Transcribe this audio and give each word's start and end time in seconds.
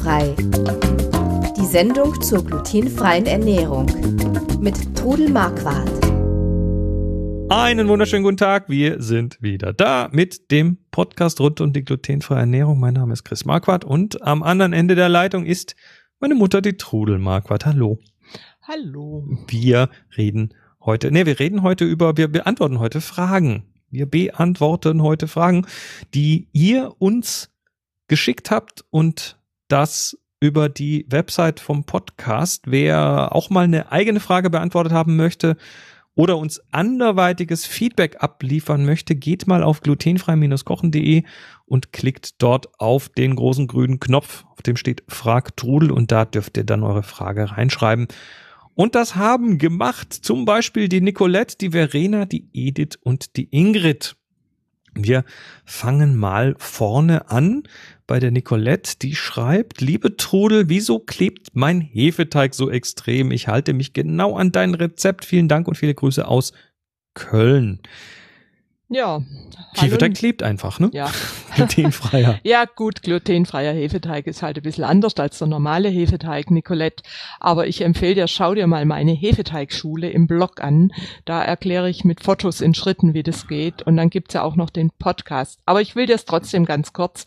Glutenfrei. 0.00 0.34
Die 1.56 1.66
Sendung 1.66 2.20
zur 2.22 2.44
glutenfreien 2.44 3.26
Ernährung 3.26 3.86
mit 4.60 4.96
Trudel 4.96 5.28
Marquardt. 5.28 5.90
Einen 7.50 7.88
wunderschönen 7.88 8.22
guten 8.22 8.38
Tag. 8.38 8.70
Wir 8.70 9.02
sind 9.02 9.42
wieder 9.42 9.72
da 9.74 10.08
mit 10.10 10.50
dem 10.50 10.78
Podcast 10.90 11.40
rund 11.40 11.60
um 11.60 11.72
die 11.72 11.84
glutenfreie 11.84 12.40
Ernährung. 12.40 12.80
Mein 12.80 12.94
Name 12.94 13.12
ist 13.12 13.24
Chris 13.24 13.44
Marquardt 13.44 13.84
und 13.84 14.22
am 14.22 14.42
anderen 14.42 14.72
Ende 14.72 14.94
der 14.94 15.10
Leitung 15.10 15.44
ist 15.44 15.76
meine 16.18 16.34
Mutter, 16.34 16.62
die 16.62 16.76
Trudel 16.78 17.18
Marquardt. 17.18 17.66
Hallo. 17.66 17.98
Hallo. 18.62 19.28
Wir 19.48 19.90
reden 20.16 20.54
heute, 20.80 21.10
nee, 21.10 21.26
wir 21.26 21.38
reden 21.38 21.62
heute 21.62 21.84
über, 21.84 22.16
wir 22.16 22.28
beantworten 22.28 22.78
heute 22.78 23.02
Fragen. 23.02 23.64
Wir 23.90 24.06
beantworten 24.06 25.02
heute 25.02 25.28
Fragen, 25.28 25.66
die 26.14 26.48
ihr 26.52 26.94
uns 26.98 27.50
geschickt 28.08 28.50
habt 28.50 28.84
und 28.90 29.39
das 29.70 30.18
über 30.40 30.68
die 30.68 31.06
Website 31.08 31.60
vom 31.60 31.84
Podcast. 31.84 32.64
Wer 32.66 33.34
auch 33.34 33.50
mal 33.50 33.64
eine 33.64 33.92
eigene 33.92 34.20
Frage 34.20 34.50
beantwortet 34.50 34.92
haben 34.92 35.16
möchte 35.16 35.56
oder 36.14 36.38
uns 36.38 36.60
anderweitiges 36.72 37.66
Feedback 37.66 38.16
abliefern 38.22 38.84
möchte, 38.84 39.14
geht 39.14 39.46
mal 39.46 39.62
auf 39.62 39.80
glutenfrei-kochen.de 39.80 41.22
und 41.66 41.92
klickt 41.92 42.42
dort 42.42 42.80
auf 42.80 43.08
den 43.10 43.36
großen 43.36 43.66
grünen 43.66 44.00
Knopf, 44.00 44.44
auf 44.50 44.62
dem 44.62 44.76
steht 44.76 45.04
Frag 45.08 45.56
Trudel 45.56 45.90
und 45.90 46.10
da 46.10 46.24
dürft 46.24 46.56
ihr 46.56 46.64
dann 46.64 46.82
eure 46.82 47.02
Frage 47.02 47.52
reinschreiben. 47.52 48.08
Und 48.74 48.94
das 48.94 49.16
haben 49.16 49.58
gemacht 49.58 50.12
zum 50.12 50.46
Beispiel 50.46 50.88
die 50.88 51.02
Nicolette, 51.02 51.56
die 51.58 51.70
Verena, 51.70 52.24
die 52.24 52.48
Edith 52.52 52.98
und 53.02 53.36
die 53.36 53.48
Ingrid. 53.50 54.16
Wir 54.94 55.24
fangen 55.64 56.16
mal 56.16 56.54
vorne 56.58 57.30
an 57.30 57.62
bei 58.06 58.18
der 58.18 58.30
Nicolette, 58.30 58.98
die 59.00 59.14
schreibt, 59.14 59.80
liebe 59.80 60.16
Trudel, 60.16 60.68
wieso 60.68 60.98
klebt 60.98 61.48
mein 61.52 61.80
Hefeteig 61.80 62.54
so 62.54 62.70
extrem? 62.70 63.30
Ich 63.30 63.46
halte 63.46 63.72
mich 63.72 63.92
genau 63.92 64.36
an 64.36 64.50
dein 64.50 64.74
Rezept. 64.74 65.24
Vielen 65.24 65.48
Dank 65.48 65.68
und 65.68 65.76
viele 65.76 65.94
Grüße 65.94 66.26
aus 66.26 66.52
Köln. 67.14 67.80
Ja. 68.90 69.22
Hefeteig 69.74 70.14
klebt 70.14 70.42
einfach, 70.42 70.80
ne? 70.80 70.90
Ja. 70.92 71.10
Glutenfreier. 71.54 72.40
ja, 72.44 72.64
gut, 72.64 73.02
glutenfreier 73.02 73.72
Hefeteig 73.72 74.26
ist 74.26 74.42
halt 74.42 74.56
ein 74.56 74.62
bisschen 74.62 74.82
anders 74.82 75.16
als 75.16 75.38
der 75.38 75.46
normale 75.46 75.88
Hefeteig, 75.88 76.50
Nicolette. 76.50 77.04
Aber 77.38 77.68
ich 77.68 77.82
empfehle 77.82 78.16
dir, 78.16 78.26
schau 78.26 78.54
dir 78.54 78.66
mal 78.66 78.84
meine 78.84 79.12
Hefeteigschule 79.12 80.10
im 80.10 80.26
Blog 80.26 80.60
an. 80.60 80.92
Da 81.24 81.42
erkläre 81.42 81.88
ich 81.88 82.04
mit 82.04 82.22
Fotos 82.24 82.60
in 82.60 82.74
Schritten, 82.74 83.14
wie 83.14 83.22
das 83.22 83.46
geht. 83.46 83.82
Und 83.82 83.96
dann 83.96 84.10
gibt's 84.10 84.34
ja 84.34 84.42
auch 84.42 84.56
noch 84.56 84.70
den 84.70 84.90
Podcast. 84.98 85.60
Aber 85.66 85.80
ich 85.80 85.94
will 85.94 86.06
dir 86.06 86.16
es 86.16 86.24
trotzdem 86.24 86.64
ganz 86.64 86.92
kurz 86.92 87.26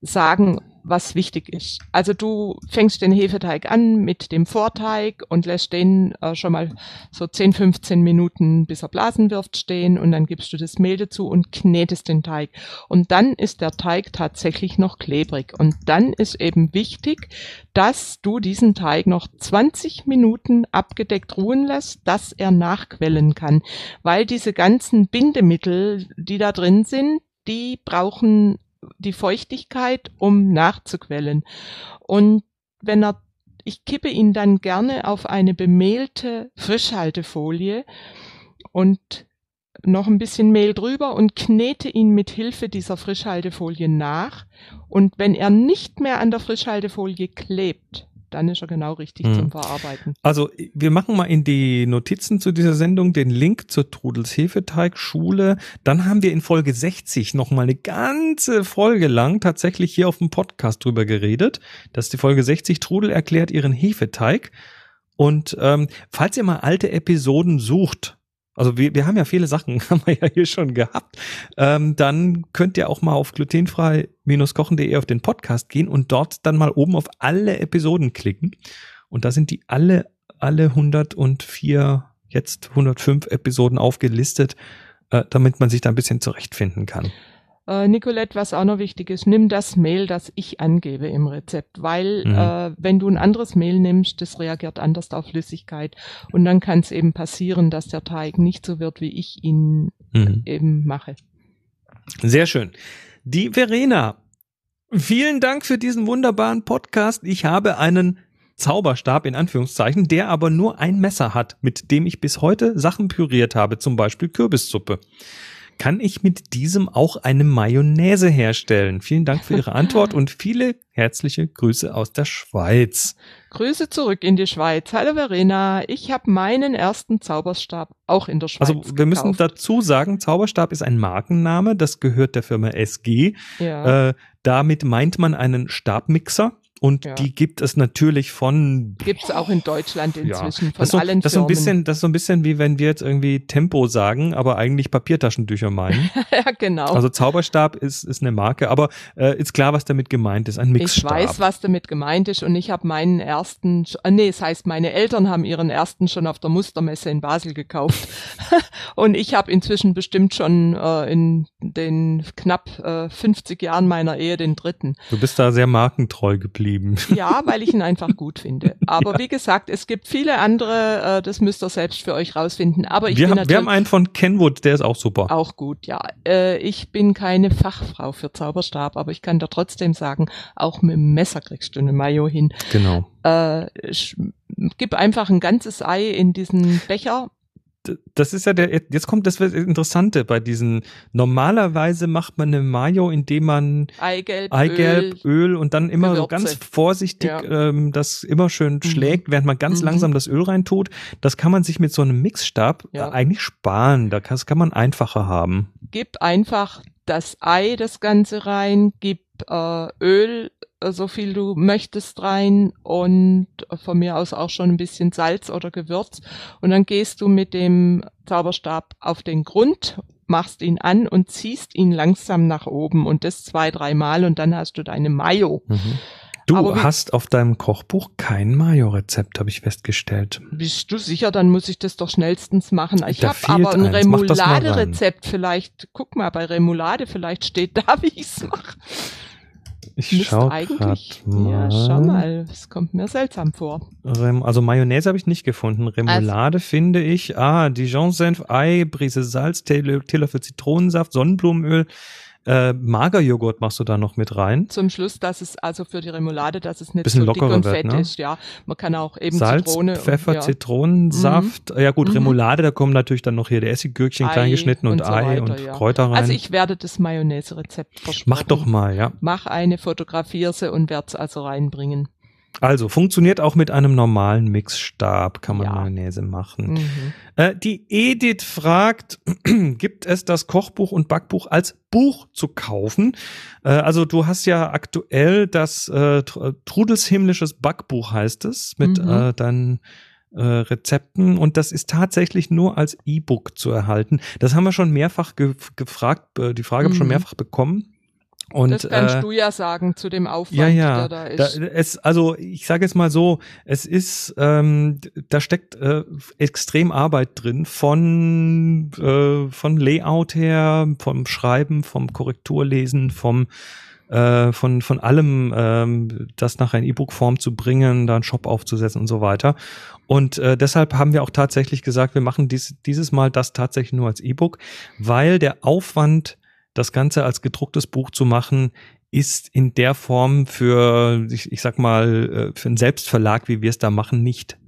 sagen, 0.00 0.60
was 0.88 1.14
wichtig 1.14 1.48
ist. 1.48 1.80
Also 1.92 2.12
du 2.12 2.58
fängst 2.68 3.02
den 3.02 3.12
Hefeteig 3.12 3.70
an 3.70 3.96
mit 3.96 4.32
dem 4.32 4.46
Vorteig 4.46 5.22
und 5.28 5.46
lässt 5.46 5.72
den 5.72 6.12
äh, 6.20 6.34
schon 6.34 6.52
mal 6.52 6.74
so 7.10 7.26
10, 7.26 7.52
15 7.52 8.00
Minuten, 8.00 8.66
bis 8.66 8.82
er 8.82 8.88
Blasen 8.88 9.30
wirft, 9.30 9.56
stehen 9.56 9.98
und 9.98 10.12
dann 10.12 10.26
gibst 10.26 10.52
du 10.52 10.56
das 10.56 10.78
Mehl 10.78 10.96
dazu 10.96 11.28
und 11.28 11.52
knetest 11.52 12.08
den 12.08 12.22
Teig. 12.22 12.50
Und 12.88 13.10
dann 13.10 13.34
ist 13.34 13.60
der 13.60 13.72
Teig 13.72 14.12
tatsächlich 14.12 14.78
noch 14.78 14.98
klebrig. 14.98 15.52
Und 15.58 15.74
dann 15.86 16.12
ist 16.12 16.40
eben 16.40 16.72
wichtig, 16.72 17.28
dass 17.74 18.20
du 18.22 18.40
diesen 18.40 18.74
Teig 18.74 19.06
noch 19.06 19.28
20 19.28 20.06
Minuten 20.06 20.64
abgedeckt 20.72 21.36
ruhen 21.36 21.66
lässt, 21.66 22.00
dass 22.04 22.32
er 22.32 22.50
nachquellen 22.50 23.34
kann. 23.34 23.62
Weil 24.02 24.26
diese 24.26 24.52
ganzen 24.52 25.08
Bindemittel, 25.08 26.08
die 26.16 26.38
da 26.38 26.52
drin 26.52 26.84
sind, 26.84 27.20
die 27.46 27.80
brauchen 27.84 28.58
die 28.98 29.12
Feuchtigkeit, 29.12 30.10
um 30.18 30.52
nachzuquellen. 30.52 31.44
Und 32.00 32.42
wenn 32.80 33.02
er, 33.02 33.22
ich 33.64 33.84
kippe 33.84 34.08
ihn 34.08 34.32
dann 34.32 34.58
gerne 34.58 35.06
auf 35.06 35.26
eine 35.26 35.54
bemehlte 35.54 36.50
Frischhaltefolie 36.56 37.84
und 38.72 39.26
noch 39.84 40.06
ein 40.06 40.18
bisschen 40.18 40.50
Mehl 40.50 40.74
drüber 40.74 41.14
und 41.14 41.36
knete 41.36 41.88
ihn 41.88 42.10
mit 42.10 42.30
Hilfe 42.30 42.68
dieser 42.68 42.96
Frischhaltefolie 42.96 43.88
nach. 43.88 44.46
Und 44.88 45.18
wenn 45.18 45.34
er 45.34 45.50
nicht 45.50 46.00
mehr 46.00 46.20
an 46.20 46.30
der 46.30 46.40
Frischhaltefolie 46.40 47.28
klebt, 47.28 48.07
dann 48.30 48.48
ist 48.48 48.62
er 48.62 48.68
genau 48.68 48.94
richtig 48.94 49.26
hm. 49.26 49.34
zum 49.34 49.50
Verarbeiten. 49.50 50.14
Also 50.22 50.50
wir 50.74 50.90
machen 50.90 51.16
mal 51.16 51.24
in 51.24 51.44
die 51.44 51.86
Notizen 51.86 52.40
zu 52.40 52.52
dieser 52.52 52.74
Sendung 52.74 53.12
den 53.12 53.30
Link 53.30 53.70
zur 53.70 53.90
Trudels 53.90 54.36
Hefeteigschule. 54.36 55.56
Dann 55.84 56.04
haben 56.04 56.22
wir 56.22 56.32
in 56.32 56.40
Folge 56.40 56.74
60 56.74 57.34
nochmal 57.34 57.64
eine 57.64 57.74
ganze 57.74 58.64
Folge 58.64 59.08
lang 59.08 59.40
tatsächlich 59.40 59.94
hier 59.94 60.08
auf 60.08 60.18
dem 60.18 60.30
Podcast 60.30 60.84
drüber 60.84 61.04
geredet. 61.04 61.60
Das 61.92 62.06
ist 62.06 62.12
die 62.12 62.18
Folge 62.18 62.42
60. 62.42 62.80
Trudel 62.80 63.10
erklärt 63.10 63.50
ihren 63.50 63.72
Hefeteig. 63.72 64.50
Und 65.16 65.56
ähm, 65.60 65.88
falls 66.10 66.36
ihr 66.36 66.44
mal 66.44 66.58
alte 66.58 66.92
Episoden 66.92 67.58
sucht, 67.58 68.17
also 68.58 68.76
wir, 68.76 68.94
wir 68.94 69.06
haben 69.06 69.16
ja 69.16 69.24
viele 69.24 69.46
Sachen, 69.46 69.80
haben 69.90 70.02
wir 70.04 70.18
ja 70.20 70.28
hier 70.32 70.46
schon 70.46 70.74
gehabt. 70.74 71.16
Ähm, 71.56 71.96
dann 71.96 72.44
könnt 72.52 72.76
ihr 72.76 72.90
auch 72.90 73.02
mal 73.02 73.14
auf 73.14 73.32
glutenfrei-kochen.de 73.32 74.96
auf 74.96 75.06
den 75.06 75.20
Podcast 75.20 75.68
gehen 75.68 75.88
und 75.88 76.10
dort 76.12 76.44
dann 76.44 76.56
mal 76.56 76.70
oben 76.70 76.96
auf 76.96 77.06
alle 77.18 77.58
Episoden 77.58 78.12
klicken. 78.12 78.50
Und 79.08 79.24
da 79.24 79.30
sind 79.30 79.50
die 79.50 79.62
alle, 79.68 80.10
alle 80.38 80.64
104, 80.64 82.04
jetzt 82.28 82.70
105 82.70 83.26
Episoden 83.28 83.78
aufgelistet, 83.78 84.56
äh, 85.10 85.24
damit 85.30 85.60
man 85.60 85.70
sich 85.70 85.80
da 85.80 85.88
ein 85.88 85.94
bisschen 85.94 86.20
zurechtfinden 86.20 86.84
kann. 86.84 87.10
Äh, 87.68 87.86
Nicolette, 87.86 88.34
was 88.34 88.54
auch 88.54 88.64
noch 88.64 88.78
wichtig 88.78 89.10
ist, 89.10 89.26
nimm 89.26 89.50
das 89.50 89.76
Mehl, 89.76 90.06
das 90.06 90.32
ich 90.34 90.58
angebe 90.58 91.06
im 91.06 91.26
Rezept, 91.26 91.82
weil 91.82 92.24
mhm. 92.24 92.34
äh, 92.34 92.74
wenn 92.78 92.98
du 92.98 93.08
ein 93.08 93.18
anderes 93.18 93.54
Mehl 93.56 93.78
nimmst, 93.78 94.22
das 94.22 94.40
reagiert 94.40 94.78
anders 94.78 95.10
auf 95.10 95.26
Flüssigkeit 95.26 95.94
und 96.32 96.46
dann 96.46 96.60
kann 96.60 96.78
es 96.78 96.90
eben 96.90 97.12
passieren, 97.12 97.70
dass 97.70 97.86
der 97.88 98.04
Teig 98.04 98.38
nicht 98.38 98.64
so 98.64 98.80
wird, 98.80 99.02
wie 99.02 99.12
ich 99.18 99.44
ihn 99.44 99.90
mhm. 100.14 100.44
eben 100.46 100.86
mache. 100.86 101.14
Sehr 102.22 102.46
schön. 102.46 102.72
Die 103.24 103.50
Verena, 103.50 104.16
vielen 104.90 105.40
Dank 105.40 105.66
für 105.66 105.76
diesen 105.76 106.06
wunderbaren 106.06 106.64
Podcast. 106.64 107.22
Ich 107.22 107.44
habe 107.44 107.76
einen 107.76 108.18
Zauberstab 108.56 109.26
in 109.26 109.34
Anführungszeichen, 109.34 110.08
der 110.08 110.30
aber 110.30 110.48
nur 110.48 110.78
ein 110.78 111.00
Messer 111.00 111.34
hat, 111.34 111.58
mit 111.60 111.90
dem 111.90 112.06
ich 112.06 112.22
bis 112.22 112.40
heute 112.40 112.78
Sachen 112.78 113.08
püriert 113.08 113.54
habe, 113.54 113.76
zum 113.76 113.96
Beispiel 113.96 114.30
Kürbissuppe 114.30 115.00
kann 115.78 116.00
ich 116.00 116.22
mit 116.22 116.52
diesem 116.54 116.88
auch 116.88 117.16
eine 117.16 117.44
Mayonnaise 117.44 118.28
herstellen? 118.28 119.00
Vielen 119.00 119.24
Dank 119.24 119.44
für 119.44 119.56
Ihre 119.56 119.72
Antwort 119.72 120.12
und 120.12 120.30
viele 120.38 120.76
herzliche 120.90 121.46
Grüße 121.46 121.94
aus 121.94 122.12
der 122.12 122.24
Schweiz. 122.24 123.14
Grüße 123.50 123.88
zurück 123.88 124.24
in 124.24 124.36
die 124.36 124.46
Schweiz. 124.46 124.92
Hallo 124.92 125.14
Verena, 125.14 125.88
ich 125.88 126.10
habe 126.10 126.30
meinen 126.30 126.74
ersten 126.74 127.20
Zauberstab 127.20 127.94
auch 128.06 128.28
in 128.28 128.40
der 128.40 128.48
Schweiz. 128.48 128.68
Also 128.68 128.82
wir 128.94 129.06
müssen 129.06 129.34
dazu 129.36 129.80
sagen, 129.80 130.18
Zauberstab 130.18 130.72
ist 130.72 130.82
ein 130.82 130.98
Markenname, 130.98 131.76
das 131.76 132.00
gehört 132.00 132.34
der 132.34 132.42
Firma 132.42 132.70
SG. 132.70 133.34
Ja. 133.58 134.08
Äh, 134.08 134.14
damit 134.42 134.84
meint 134.84 135.18
man 135.18 135.34
einen 135.34 135.68
Stabmixer. 135.68 136.52
Und 136.80 137.04
ja. 137.04 137.14
die 137.14 137.34
gibt 137.34 137.60
es 137.60 137.76
natürlich 137.76 138.32
von. 138.32 138.96
Gibt 139.04 139.24
es 139.24 139.30
auch 139.30 139.48
in 139.48 139.62
Deutschland 139.62 140.16
inzwischen 140.16 140.66
ja. 140.66 140.72
von 140.72 140.78
das 140.78 140.88
so, 140.90 140.98
allen 140.98 141.20
das 141.20 141.32
Firmen. 141.32 141.42
So 141.42 141.44
ein 141.44 141.46
bisschen, 141.46 141.84
das 141.84 141.96
ist 141.96 142.00
so 142.02 142.08
ein 142.08 142.12
bisschen 142.12 142.44
wie 142.44 142.58
wenn 142.58 142.78
wir 142.78 142.86
jetzt 142.86 143.02
irgendwie 143.02 143.46
Tempo 143.46 143.86
sagen, 143.86 144.34
aber 144.34 144.56
eigentlich 144.56 144.90
Papiertaschentücher 144.90 145.70
meinen. 145.70 146.10
ja, 146.30 146.52
genau. 146.58 146.92
Also 146.92 147.08
Zauberstab 147.08 147.76
ist, 147.76 148.04
ist 148.04 148.22
eine 148.22 148.32
Marke, 148.32 148.70
aber 148.70 148.88
äh, 149.16 149.36
ist 149.36 149.54
klar, 149.54 149.72
was 149.72 149.84
damit 149.84 150.08
gemeint 150.08 150.48
ist. 150.48 150.58
Ein 150.58 150.70
Mixstab. 150.70 151.12
Ich 151.18 151.28
weiß, 151.28 151.40
was 151.40 151.60
damit 151.60 151.88
gemeint 151.88 152.28
ist 152.28 152.42
und 152.42 152.54
ich 152.54 152.70
habe 152.70 152.86
meinen 152.86 153.18
ersten, 153.20 153.84
äh, 154.04 154.10
nee, 154.10 154.28
es 154.28 154.38
das 154.38 154.46
heißt, 154.46 154.66
meine 154.68 154.92
Eltern 154.92 155.28
haben 155.28 155.44
ihren 155.44 155.68
ersten 155.68 156.06
schon 156.06 156.28
auf 156.28 156.38
der 156.38 156.50
Mustermesse 156.50 157.10
in 157.10 157.20
Basel 157.20 157.54
gekauft. 157.54 158.08
und 158.94 159.16
ich 159.16 159.34
habe 159.34 159.50
inzwischen 159.50 159.94
bestimmt 159.94 160.32
schon 160.32 160.74
äh, 160.74 161.10
in 161.10 161.48
den 161.60 162.24
knapp 162.36 162.78
äh, 162.78 163.08
50 163.08 163.60
Jahren 163.62 163.88
meiner 163.88 164.16
Ehe 164.16 164.36
den 164.36 164.54
dritten. 164.54 164.94
Du 165.10 165.18
bist 165.18 165.38
da 165.40 165.50
sehr 165.50 165.66
markentreu 165.66 166.38
geblieben 166.38 166.67
geblieben. 166.68 166.96
Ja, 167.18 167.42
weil 167.44 167.62
ich 167.62 167.74
ihn 167.74 167.82
einfach 167.82 168.14
gut 168.16 168.38
finde. 168.38 168.76
Aber 168.86 169.12
ja. 169.12 169.18
wie 169.18 169.28
gesagt, 169.28 169.70
es 169.70 169.86
gibt 169.86 170.06
viele 170.06 170.38
andere, 170.38 171.18
äh, 171.18 171.22
das 171.22 171.40
müsst 171.40 171.62
ihr 171.62 171.68
selbst 171.68 172.02
für 172.02 172.14
euch 172.14 172.36
rausfinden. 172.36 172.84
Aber 172.84 173.10
ich 173.10 173.16
wir, 173.16 173.28
bin 173.28 173.40
haben, 173.40 173.48
wir 173.48 173.56
haben 173.56 173.68
einen 173.68 173.86
von 173.86 174.12
Kenwood, 174.12 174.64
der 174.64 174.74
ist 174.74 174.82
auch 174.82 174.94
super. 174.94 175.30
Auch 175.30 175.56
gut, 175.56 175.86
ja. 175.86 176.00
Äh, 176.26 176.58
ich 176.58 176.92
bin 176.92 177.14
keine 177.14 177.50
Fachfrau 177.50 178.12
für 178.12 178.32
Zauberstab, 178.32 178.96
aber 178.96 179.10
ich 179.10 179.22
kann 179.22 179.38
da 179.38 179.46
trotzdem 179.48 179.94
sagen, 179.94 180.26
auch 180.54 180.82
mit 180.82 180.94
dem 180.94 181.14
Messer 181.14 181.40
kriegst 181.40 181.74
du 181.74 181.80
eine 181.80 181.92
Mayo 181.92 182.28
hin. 182.28 182.52
Genau. 182.70 183.08
Äh, 183.24 183.66
gib 184.76 184.94
einfach 184.94 185.28
ein 185.30 185.40
ganzes 185.40 185.82
Ei 185.82 186.08
in 186.08 186.32
diesen 186.32 186.80
Becher 186.86 187.30
das 188.14 188.32
ist 188.32 188.46
ja 188.46 188.52
der, 188.52 188.70
jetzt 188.70 189.06
kommt 189.06 189.26
das 189.26 189.40
Interessante 189.40 190.24
bei 190.24 190.40
diesen, 190.40 190.82
normalerweise 191.12 192.06
macht 192.06 192.38
man 192.38 192.48
eine 192.48 192.62
Mayo, 192.62 193.10
indem 193.10 193.44
man 193.44 193.86
Eigelb, 193.98 194.52
Eigelb 194.52 195.24
Öl, 195.24 195.50
Öl, 195.50 195.56
und 195.56 195.74
dann 195.74 195.90
immer 195.90 196.08
Gewürze. 196.14 196.22
so 196.22 196.28
ganz 196.28 196.54
vorsichtig 196.70 197.30
ja. 197.30 197.68
ähm, 197.68 197.92
das 197.92 198.24
immer 198.24 198.50
schön 198.50 198.74
mhm. 198.74 198.82
schlägt, 198.82 199.30
während 199.30 199.46
man 199.46 199.58
ganz 199.58 199.80
mhm. 199.80 199.86
langsam 199.86 200.12
das 200.12 200.26
Öl 200.26 200.42
reintut. 200.42 200.90
Das 201.20 201.36
kann 201.36 201.52
man 201.52 201.64
sich 201.64 201.80
mit 201.80 201.92
so 201.92 202.02
einem 202.02 202.20
Mixstab 202.20 202.84
ja. 202.92 203.10
eigentlich 203.10 203.40
sparen. 203.40 204.10
Das 204.10 204.46
kann 204.46 204.58
man 204.58 204.72
einfacher 204.72 205.26
haben. 205.26 205.72
Gib 205.90 206.20
einfach 206.20 206.82
das 207.06 207.36
Ei 207.40 207.76
das 207.76 208.00
Ganze 208.00 208.46
rein, 208.46 208.92
gib 209.00 209.20
äh, 209.48 209.88
Öl, 210.00 210.50
äh, 210.80 210.92
so 210.92 211.08
viel 211.08 211.32
du 211.32 211.54
möchtest 211.54 212.22
rein 212.22 212.72
und 212.82 213.48
von 213.82 213.98
mir 213.98 214.16
aus 214.16 214.32
auch 214.32 214.50
schon 214.50 214.70
ein 214.70 214.76
bisschen 214.76 215.12
Salz 215.12 215.50
oder 215.50 215.70
Gewürz. 215.70 216.20
Und 216.60 216.70
dann 216.70 216.84
gehst 216.84 217.20
du 217.20 217.28
mit 217.28 217.54
dem 217.54 218.04
Zauberstab 218.26 218.94
auf 219.00 219.22
den 219.22 219.44
Grund, 219.44 220.00
machst 220.26 220.62
ihn 220.62 220.78
an 220.78 221.08
und 221.08 221.30
ziehst 221.30 221.74
ihn 221.74 221.92
langsam 221.92 222.46
nach 222.46 222.66
oben 222.66 223.06
und 223.06 223.24
das 223.24 223.44
zwei, 223.44 223.70
dreimal 223.70 224.24
und 224.24 224.38
dann 224.38 224.54
hast 224.54 224.78
du 224.78 224.82
deine 224.82 225.10
Mayo. 225.10 225.62
Mhm. 225.66 225.98
Du 226.48 226.82
hast 226.82 227.12
auf 227.12 227.26
deinem 227.26 227.58
Kochbuch 227.58 228.12
kein 228.16 228.54
Mayo-Rezept, 228.54 229.38
habe 229.38 229.50
ich 229.50 229.60
festgestellt. 229.60 230.40
Bist 230.50 230.90
du 230.90 230.96
sicher? 230.96 231.30
Dann 231.30 231.50
muss 231.50 231.68
ich 231.68 231.78
das 231.78 231.96
doch 231.96 232.08
schnellstens 232.08 232.72
machen. 232.72 233.04
Ich 233.06 233.22
habe 233.22 233.36
aber 233.42 233.74
ein 233.74 233.84
Remoulade-Rezept. 233.84 235.26
Vielleicht, 235.26 235.90
guck 235.92 236.16
mal, 236.16 236.30
bei 236.30 236.46
Remoulade, 236.46 237.06
vielleicht 237.06 237.44
steht 237.44 237.76
da, 237.76 237.96
wie 238.00 238.12
ich's 238.14 238.42
mache. 238.44 238.78
Ich 240.00 240.28
schau 240.28 240.48
eigentlich. 240.48 241.24
Mal. 241.26 241.50
Ja, 241.50 241.70
schau 241.72 242.00
mal. 242.00 242.46
Es 242.48 242.68
kommt 242.68 242.94
mir 242.94 243.08
seltsam 243.08 243.52
vor. 243.52 243.88
Also 244.04 244.62
Mayonnaise 244.62 245.08
habe 245.08 245.18
ich 245.18 245.26
nicht 245.26 245.42
gefunden. 245.42 245.88
Remoulade 245.88 246.58
also, 246.58 246.66
finde 246.66 247.02
ich. 247.02 247.36
Ah, 247.36 247.68
Dijon-Senf, 247.68 248.44
Ei, 248.48 248.84
Brise 248.88 249.24
Salz, 249.24 249.64
Teelöffel 249.64 250.40
Zitronensaft, 250.40 251.12
Sonnenblumenöl, 251.12 251.86
äh, 252.48 252.72
Magerjoghurt 252.72 253.60
machst 253.60 253.78
du 253.78 253.84
da 253.84 253.98
noch 253.98 254.16
mit 254.16 254.34
rein. 254.34 254.68
Zum 254.70 254.88
Schluss, 254.88 255.20
dass 255.20 255.42
es 255.42 255.56
also 255.58 255.84
für 255.84 256.00
die 256.00 256.08
Remoulade, 256.08 256.60
dass 256.60 256.80
es 256.80 256.94
nicht 256.94 257.04
Bisschen 257.04 257.26
so 257.26 257.32
dick 257.32 257.42
und 257.42 257.62
fett 257.62 257.84
wird, 257.84 257.94
ne? 257.94 258.00
ist. 258.00 258.18
Ja, 258.18 258.38
man 258.64 258.76
kann 258.76 258.94
auch 258.94 259.20
eben 259.20 259.36
Salz, 259.36 259.66
Zitrone, 259.66 259.96
Pfeffer, 259.96 260.30
und, 260.30 260.34
ja. 260.36 260.40
Zitronensaft. 260.40 261.74
Ja 261.76 261.90
gut, 261.90 262.08
Mhm. 262.08 262.14
Remoulade, 262.14 262.62
da 262.62 262.70
kommen 262.70 262.92
natürlich 262.92 263.22
dann 263.22 263.34
noch 263.34 263.48
hier 263.48 263.60
der 263.60 263.70
Essiggürkchen 263.70 264.26
Ei 264.26 264.32
klein 264.32 264.50
geschnitten 264.50 264.86
und, 264.86 265.00
und 265.00 265.06
so 265.06 265.12
Ei 265.12 265.24
weiter, 265.40 265.42
und 265.42 265.60
ja. 265.60 265.72
Kräuter 265.72 266.04
rein. 266.04 266.14
Also 266.14 266.32
ich 266.32 266.50
werde 266.50 266.76
das 266.76 266.98
Mayonnaise-Rezept 266.98 268.00
versprechen. 268.00 268.30
Mach 268.30 268.42
doch 268.42 268.64
mal, 268.64 268.96
ja. 268.96 269.12
Mach 269.20 269.46
eine, 269.46 269.76
fotografiere 269.76 270.52
sie 270.52 270.72
und 270.72 270.88
werde 270.90 271.08
es 271.08 271.14
also 271.14 271.42
reinbringen. 271.44 272.08
Also 272.60 272.88
funktioniert 272.88 273.40
auch 273.40 273.54
mit 273.54 273.70
einem 273.70 273.94
normalen 273.94 274.48
Mixstab, 274.48 275.42
kann 275.42 275.58
man 275.58 275.66
Ja. 275.66 275.74
Mayonnaise 275.74 276.22
machen. 276.22 276.72
Mhm. 276.74 277.12
Äh, 277.36 277.54
die 277.54 277.84
Edith 277.88 278.42
fragt, 278.42 279.20
gibt 279.44 280.06
es 280.06 280.24
das 280.24 280.46
Kochbuch 280.48 280.90
und 280.90 281.06
Backbuch 281.08 281.46
als 281.46 281.76
Buch 281.90 282.26
zu 282.32 282.48
kaufen? 282.48 283.16
Äh, 283.64 283.68
also 283.68 284.04
du 284.04 284.26
hast 284.26 284.44
ja 284.46 284.70
aktuell 284.72 285.46
das 285.46 285.88
äh, 285.88 286.18
Tr- 286.20 286.56
Trudels 286.64 287.06
himmlisches 287.06 287.54
Backbuch 287.54 288.12
heißt 288.12 288.44
es, 288.46 288.74
mit 288.78 288.98
Mhm. 289.02 289.08
äh, 289.08 289.32
deinen 289.34 289.80
äh, 290.34 290.42
Rezepten 290.42 291.38
und 291.38 291.56
das 291.56 291.70
ist 291.72 291.88
tatsächlich 291.88 292.50
nur 292.50 292.76
als 292.76 292.98
E-Book 293.06 293.56
zu 293.56 293.70
erhalten. 293.70 294.20
Das 294.40 294.54
haben 294.54 294.64
wir 294.64 294.72
schon 294.72 294.90
mehrfach 294.90 295.36
ge 295.36 295.54
gefragt, 295.76 296.38
äh, 296.38 296.52
die 296.54 296.64
Frage 296.64 296.84
haben 296.86 296.92
wir 296.92 296.96
schon 296.98 297.06
Mhm. 297.06 297.12
mehrfach 297.12 297.34
bekommen. 297.34 297.94
Und, 298.52 298.70
das 298.70 298.88
kannst 298.88 299.16
äh, 299.16 299.20
du 299.20 299.30
ja 299.30 299.50
sagen 299.50 299.94
zu 299.94 300.08
dem 300.08 300.26
Aufwand, 300.26 300.58
ja, 300.58 300.68
ja. 300.68 301.08
der 301.08 301.08
da 301.08 301.36
Da, 301.36 301.44
ist. 301.44 301.58
es, 301.58 301.98
also 301.98 302.34
ich 302.38 302.66
sage 302.66 302.84
jetzt 302.84 302.94
mal 302.94 303.10
so, 303.10 303.40
es 303.66 303.84
ist, 303.84 304.34
ähm, 304.38 305.00
da 305.28 305.40
steckt 305.40 305.74
äh, 305.74 306.04
extrem 306.38 306.90
Arbeit 306.90 307.30
drin 307.34 307.66
von 307.66 308.90
äh, 308.98 309.52
von 309.52 309.76
Layout 309.76 310.34
her, 310.34 310.88
vom 310.98 311.26
Schreiben, 311.26 311.84
vom 311.84 312.12
Korrekturlesen, 312.12 313.10
vom 313.10 313.48
äh, 314.08 314.52
von 314.52 314.80
von 314.80 314.98
allem, 314.98 315.52
ähm, 315.54 316.28
das 316.36 316.58
nachher 316.58 316.78
in 316.78 316.84
E-Book-Form 316.84 317.38
zu 317.38 317.54
bringen, 317.54 318.06
da 318.06 318.14
einen 318.14 318.22
Shop 318.22 318.46
aufzusetzen 318.46 319.02
und 319.02 319.06
so 319.06 319.20
weiter. 319.20 319.56
Und 320.06 320.38
äh, 320.38 320.56
deshalb 320.56 320.94
haben 320.94 321.12
wir 321.12 321.22
auch 321.22 321.28
tatsächlich 321.28 321.82
gesagt, 321.82 322.14
wir 322.14 322.22
machen 322.22 322.48
dies, 322.48 322.76
dieses 322.86 323.12
Mal 323.12 323.30
das 323.30 323.52
tatsächlich 323.52 323.92
nur 323.92 324.06
als 324.06 324.20
E-Book, 324.20 324.56
weil 324.98 325.38
der 325.38 325.58
Aufwand, 325.60 326.38
das 326.78 326.92
Ganze 326.92 327.24
als 327.24 327.42
gedrucktes 327.42 327.86
Buch 327.86 328.10
zu 328.10 328.24
machen, 328.24 328.72
ist 329.10 329.48
in 329.52 329.74
der 329.74 329.94
Form 329.94 330.46
für, 330.46 331.26
ich, 331.30 331.50
ich 331.50 331.60
sag 331.60 331.78
mal, 331.78 332.52
äh, 332.54 332.58
für 332.58 332.68
einen 332.68 332.76
Selbstverlag, 332.76 333.48
wie 333.48 333.62
wir 333.62 333.70
es 333.70 333.78
da 333.78 333.90
machen, 333.90 334.22
nicht 334.22 334.58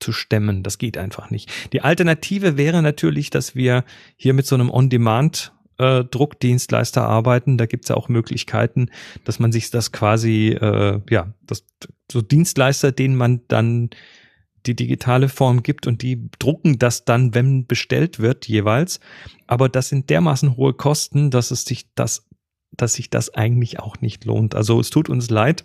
zu 0.00 0.12
stemmen. 0.12 0.62
Das 0.62 0.78
geht 0.78 0.96
einfach 0.96 1.30
nicht. 1.30 1.50
Die 1.72 1.82
Alternative 1.82 2.56
wäre 2.56 2.82
natürlich, 2.82 3.30
dass 3.30 3.54
wir 3.54 3.84
hier 4.16 4.34
mit 4.34 4.46
so 4.46 4.54
einem 4.54 4.70
On-Demand 4.70 5.52
äh, 5.78 6.04
Druckdienstleister 6.04 7.04
arbeiten. 7.04 7.58
Da 7.58 7.66
gibt's 7.66 7.88
ja 7.88 7.96
auch 7.96 8.08
Möglichkeiten, 8.08 8.90
dass 9.24 9.38
man 9.40 9.50
sich 9.50 9.70
das 9.70 9.90
quasi, 9.90 10.50
äh, 10.50 11.00
ja, 11.10 11.32
das, 11.42 11.64
so 12.10 12.22
Dienstleister, 12.22 12.92
denen 12.92 13.16
man 13.16 13.42
dann 13.48 13.90
die 14.68 14.76
digitale 14.76 15.28
Form 15.28 15.62
gibt 15.62 15.86
und 15.86 16.02
die 16.02 16.30
drucken 16.38 16.78
das 16.78 17.04
dann, 17.04 17.34
wenn 17.34 17.66
bestellt 17.66 18.20
wird, 18.20 18.46
jeweils. 18.46 19.00
Aber 19.46 19.68
das 19.68 19.88
sind 19.88 20.10
dermaßen 20.10 20.56
hohe 20.56 20.74
Kosten, 20.74 21.30
dass 21.30 21.50
es 21.50 21.64
sich 21.64 21.92
das, 21.94 22.26
dass 22.70 22.92
sich 22.92 23.10
das 23.10 23.34
eigentlich 23.34 23.80
auch 23.80 24.00
nicht 24.00 24.24
lohnt. 24.24 24.54
Also 24.54 24.78
es 24.78 24.90
tut 24.90 25.08
uns 25.08 25.30
leid. 25.30 25.64